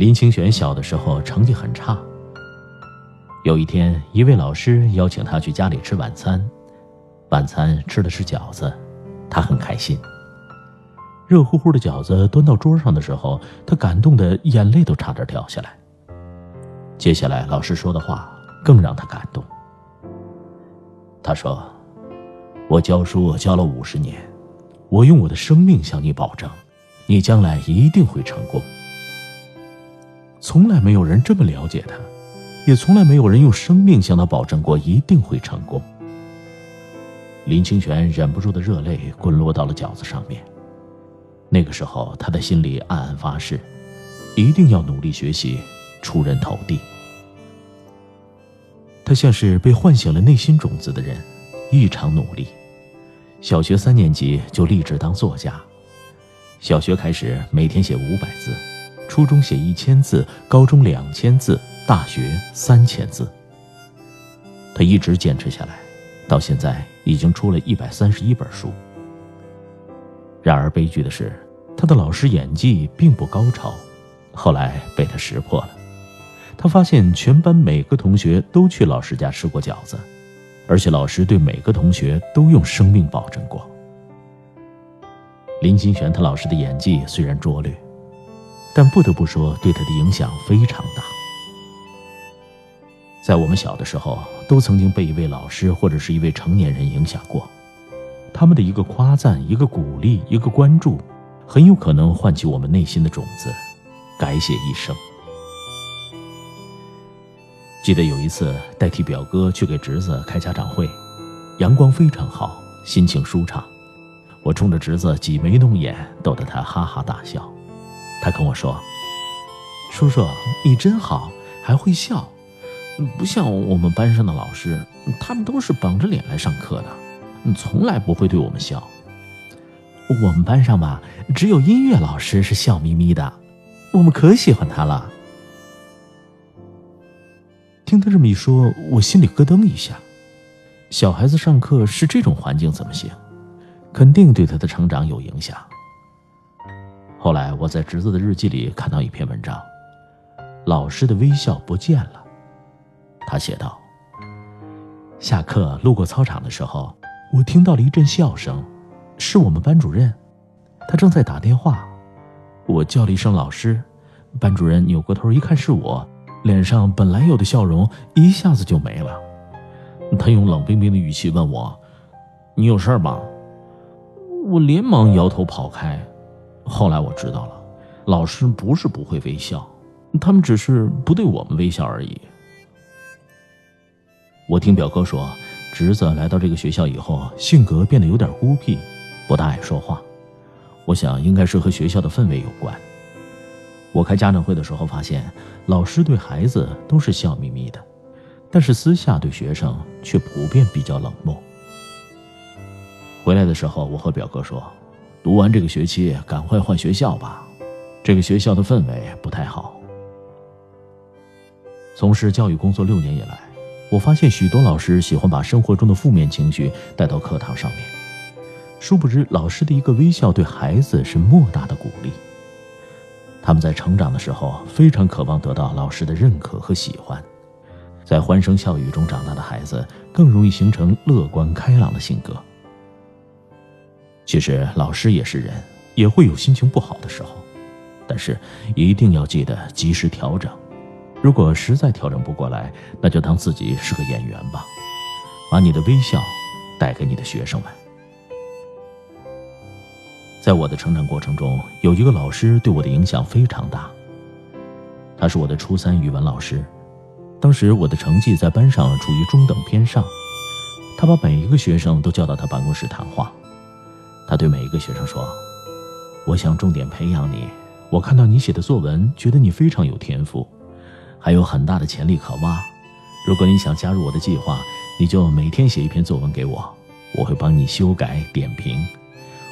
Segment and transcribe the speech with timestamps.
[0.00, 1.94] 林清玄小的时候成绩很差。
[3.44, 6.42] 有一天，一位老师邀请他去家里吃晚餐，
[7.28, 8.72] 晚餐吃的是饺子，
[9.28, 9.98] 他很开心。
[11.28, 15.78] 热乎乎的饺子端到桌上的时候，他感动的眼泪都差点掉下来。
[16.96, 18.32] 接下来老师说的话
[18.64, 19.44] 更让他感动。
[21.22, 21.62] 他说
[22.70, 24.16] ：“我教书教了五十年，
[24.88, 26.48] 我用我的生命向你保证，
[27.04, 28.62] 你将来一定会成功。”
[30.52, 31.94] 从来没有人这么了解他，
[32.66, 35.80] 也从来没有人用生命向他保证过一定会成功。
[37.44, 40.42] 林清玄忍不住的热泪滚落到了饺子上面。
[41.48, 43.60] 那个时候，他的心里暗暗发誓，
[44.34, 45.60] 一定要努力学习，
[46.02, 46.80] 出人头地。
[49.04, 51.16] 他像是被唤醒了内心种子的人，
[51.70, 52.48] 异常努力。
[53.40, 55.60] 小学三年级就立志当作家，
[56.58, 58.52] 小学开始每天写五百字。
[59.10, 63.28] 初中写一千字，高中两千字，大学三千字。
[64.72, 65.80] 他一直坚持下来，
[66.28, 68.70] 到现在已经出了一百三十一本书。
[70.44, 71.32] 然而悲剧的是，
[71.76, 73.74] 他的老师演技并不高超，
[74.32, 75.70] 后来被他识破了。
[76.56, 79.98] 他发现全班每个同学都去老师家吃过饺子，
[80.68, 83.68] 而且老师对每个同学都用生命保证过。
[85.62, 87.74] 林清玄他老师的演技虽然拙劣。
[88.74, 91.02] 但不得不说，对他的影响非常大。
[93.22, 97.46] 在我们小的时候，都曾经被一位老师或者是一位成年人影响过，
[98.32, 100.98] 他们的一个夸赞、一个鼓励、一个关注，
[101.46, 103.52] 很有可能唤起我们内心的种子，
[104.18, 104.94] 改写一生。
[107.84, 110.88] 记得有一次代替表哥去给侄子开家长会，
[111.58, 113.64] 阳光非常好，心情舒畅，
[114.42, 117.50] 我冲着侄子挤眉弄眼，逗得他哈哈大笑。
[118.20, 118.78] 他跟我说
[119.90, 120.26] ：“叔叔，
[120.64, 121.30] 你真好，
[121.62, 122.28] 还会笑，
[123.18, 124.78] 不像我们班上的老师，
[125.18, 128.86] 他们都是绷着脸来上课的，从来不会对我们笑。
[130.22, 131.00] 我们班上吧，
[131.34, 133.32] 只有音乐老师是笑眯眯的，
[133.92, 135.10] 我们可喜欢他了。”
[137.86, 139.94] 听他这么一说，我心里咯噔一下。
[140.90, 143.10] 小孩子上课是这种环境怎么行？
[143.92, 145.56] 肯定对他的成长有影响。
[147.22, 149.60] 后来我在侄子的日记里看到一篇文章，
[150.64, 152.24] 老师的微笑不见了。
[153.26, 153.78] 他写道
[155.20, 156.90] ：“下课路过操场的时候，
[157.34, 158.64] 我听到了一阵笑声，
[159.18, 160.10] 是我们班主任，
[160.88, 161.86] 他正在打电话。
[162.64, 163.78] 我叫了一声老师，
[164.40, 166.08] 班主任扭过头一看是我，
[166.44, 169.14] 脸上本来有的笑容一下子就没了。
[170.18, 171.78] 他用冷冰冰的语气问我
[172.56, 173.20] ：‘你有事吗？’
[174.48, 176.02] 我连忙摇头跑开。”
[176.64, 177.52] 后来我知道了，
[178.06, 179.68] 老师不是不会微笑，
[180.20, 182.20] 他们只是不对我们微笑而已。
[184.48, 185.28] 我听表哥说，
[185.72, 188.78] 侄子来到这个学校以后，性格变得有点孤僻，
[189.28, 190.00] 不大爱说话。
[190.84, 192.74] 我想应该是和学校的氛围有关。
[193.92, 195.30] 我开家长会的时候发现，
[195.66, 197.80] 老师对孩子都是笑眯眯的，
[198.50, 201.40] 但是私下对学生却普遍比较冷漠。
[203.24, 204.62] 回来的时候，我和表哥说。
[205.22, 207.46] 读完这个学期，赶快换学校吧。
[208.02, 209.78] 这个学校的氛围不太好。
[211.94, 213.38] 从事教育工作六年以来，
[213.90, 217.80] 我发现许多老师喜欢把生活中的负面情绪带到课堂上面。
[218.78, 222.10] 殊不知，老师的一个微笑对孩子是莫大的鼓励。
[223.42, 227.22] 他们在成长的时候，非常渴望得到老师的认可和喜欢。
[228.02, 232.34] 在欢声笑语中长大的孩子，更容易形成乐观开朗的性格。
[234.30, 235.52] 其实老师也是人，
[235.96, 237.30] 也会有心情不好的时候。
[238.06, 238.38] 但是
[238.76, 240.48] 一定要记得及时调整。
[241.20, 244.64] 如果实在调整不过来，那就当自己是个演员吧，
[245.50, 246.22] 把你的微笑
[246.78, 247.72] 带给你的学生们。
[250.40, 253.90] 在我的成长过程中，有一个老师对我的影响非常大。
[255.18, 256.64] 他是我的初三语文老师，
[257.40, 260.04] 当时我的成绩在班上处于中等偏上。
[260.96, 263.32] 他把每一个学生都叫到他办公室谈话，
[264.30, 265.28] 他对每一个学生说
[266.24, 267.48] ：“我想重点培养你，
[267.90, 270.46] 我看到你写的作文，觉得你非常有天赋，
[271.18, 272.62] 还有很大的潜力可挖。
[273.26, 274.60] 如果你想加入我的计划，
[275.00, 276.72] 你就每天写一篇作文给我，
[277.16, 278.86] 我会帮你修改点评。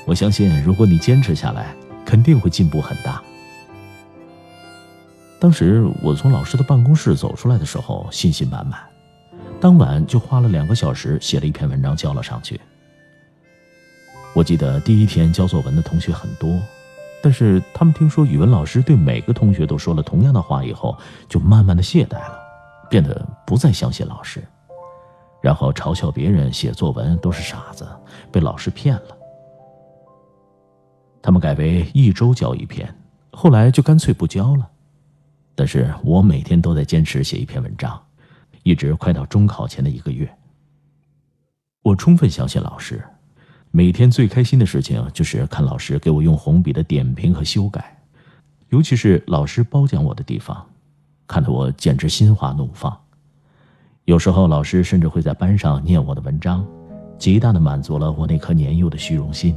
[0.07, 3.21] 我相信，如果你坚持下来，肯定会进步很大。”
[5.41, 8.79] 当时我从老师的办公室走出来的时候，信心满满。
[9.61, 12.61] 当晚就花了两个小时写了一篇文章交了上去。
[14.39, 16.63] 我记得第一天交作文的同学很多，
[17.21, 20.97] 但是他们听说语文老师对每个同学都说了同样的话以后，
[21.29, 22.39] 就慢慢的懈怠了，
[22.89, 24.41] 变得不再相信老师，
[25.43, 27.85] 然后嘲笑别人写作文都是傻子，
[28.31, 29.19] 被老师骗了。
[31.21, 32.97] 他们改为一周交一篇，
[33.33, 34.71] 后来就干脆不交了。
[35.57, 38.01] 但是我每天都在坚持写一篇文章，
[38.63, 40.33] 一直快到中考前的一个月。
[41.83, 43.03] 我充分相信老师，
[43.71, 47.97] 每天最开心的事情就是看老师给我用红笔的点评和修改，
[48.71, 50.67] 尤其是老师褒奖我的地方，
[51.27, 52.99] 看得我简直心花怒放。
[54.05, 56.67] 有时候老师甚至会在班上念我的文章，
[57.19, 59.57] 极大的满足了我那颗年幼的虚荣心。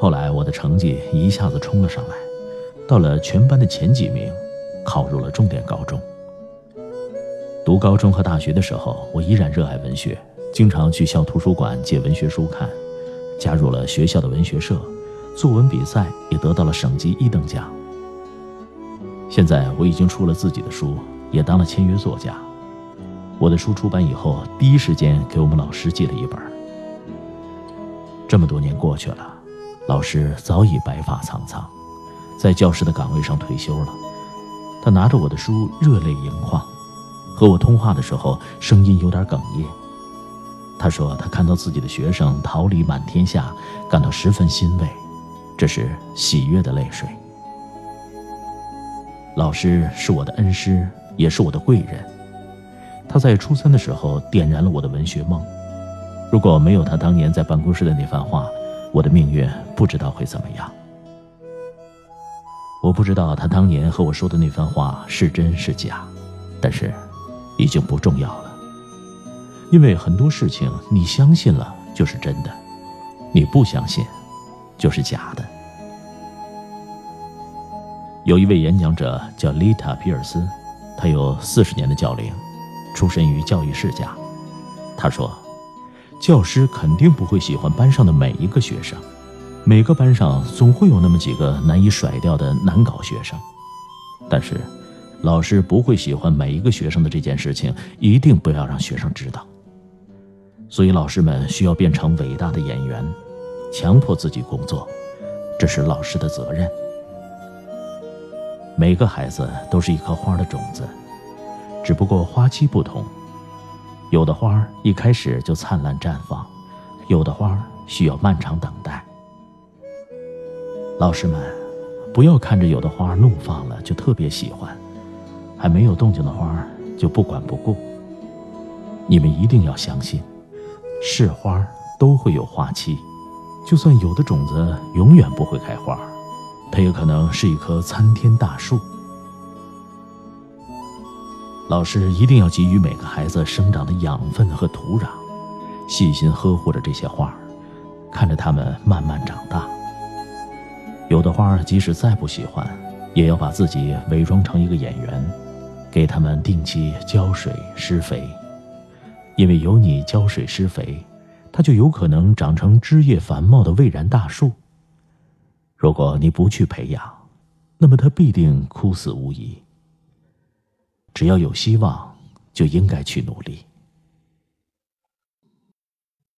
[0.00, 2.14] 后来我的成绩一下子冲了上来。
[2.88, 4.30] 到了全班的前几名，
[4.84, 5.98] 考入了重点高中。
[7.64, 10.18] 读高中和大学的时候，我依然热爱文学，
[10.52, 12.68] 经常去校图书馆借文学书看，
[13.40, 14.78] 加入了学校的文学社，
[15.34, 17.72] 作文比赛也得到了省级一等奖。
[19.30, 20.98] 现在我已经出了自己的书，
[21.30, 22.36] 也当了签约作家。
[23.38, 26.38] 我的书出版以后，第一时间给我们老师寄了一本。
[28.28, 29.34] 这么多年过去了，
[29.88, 31.66] 老师早已白发苍苍。
[32.38, 33.88] 在教师的岗位上退休了，
[34.84, 36.62] 他拿着我的书，热泪盈眶，
[37.34, 39.64] 和我通话的时候，声音有点哽咽。
[40.82, 43.54] 他说他看到自己的学生桃李满天下，
[43.88, 44.88] 感到十分欣慰，
[45.56, 47.08] 这是喜悦的泪水。
[49.36, 50.84] 老师是我的恩师，
[51.16, 52.04] 也是我的贵人。
[53.08, 55.40] 他在初三的时候点燃了我的文学梦。
[56.32, 58.48] 如果没有他当年在办公室的那番话，
[58.92, 60.68] 我的命运不知道会怎么样。
[62.82, 66.02] 我不知道他当年和我说的那番话是真是假，
[66.60, 66.92] 但是
[67.56, 68.51] 已经不重要了。
[69.72, 72.50] 因为很多事情你相信了就是真的，
[73.32, 74.04] 你不相信
[74.76, 75.42] 就是假的。
[78.26, 80.46] 有一位演讲者叫丽塔·皮尔斯，
[80.98, 82.30] 他有四十年的教龄，
[82.94, 84.14] 出身于教育世家。
[84.94, 85.32] 他说
[86.20, 88.98] ：“教师肯定不会喜欢班上的每一个学生。”
[89.64, 93.38] 每个班上总会有那么几个难以甩掉的难搞学生，
[94.28, 94.60] 但是，
[95.22, 99.46] 老师不会喜欢每一个学生的这件事情，一定不要让学生知道。
[100.72, 103.04] 所以，老师们需要变成伟大的演员，
[103.70, 104.88] 强迫自己工作，
[105.58, 106.66] 这是老师的责任。
[108.74, 110.88] 每个孩子都是一颗花的种子，
[111.84, 113.04] 只不过花期不同，
[114.10, 116.42] 有的花一开始就灿烂绽放，
[117.06, 119.04] 有的花需要漫长等待。
[120.98, 121.38] 老师们，
[122.14, 124.74] 不要看着有的花怒放了就特别喜欢，
[125.58, 126.66] 还没有动静的花
[126.96, 127.76] 就不管不顾。
[129.06, 130.22] 你们一定要相信，
[131.04, 131.66] 是花
[131.98, 132.96] 都会有花期，
[133.66, 135.98] 就算有的种子永远不会开花，
[136.70, 138.78] 它也可能是一棵参天大树。
[141.68, 145.06] 老师一定要给予每个孩子生长的养分和土壤，
[145.88, 147.34] 细心呵护着这些花，
[148.12, 149.66] 看着它们慢慢长大。
[151.08, 152.66] 有的花，即使再不喜欢，
[153.12, 155.32] 也要把自己伪装成一个演员，
[155.90, 158.28] 给它们定期浇水施肥，
[159.42, 161.04] 因为有你浇水施肥，
[161.50, 164.52] 它就有可能长成枝叶繁茂的蔚然大树。
[165.76, 167.12] 如果你不去培养，
[167.76, 169.60] 那么它必定枯死无疑。
[171.12, 172.14] 只要有希望，
[172.52, 173.66] 就应该去努力。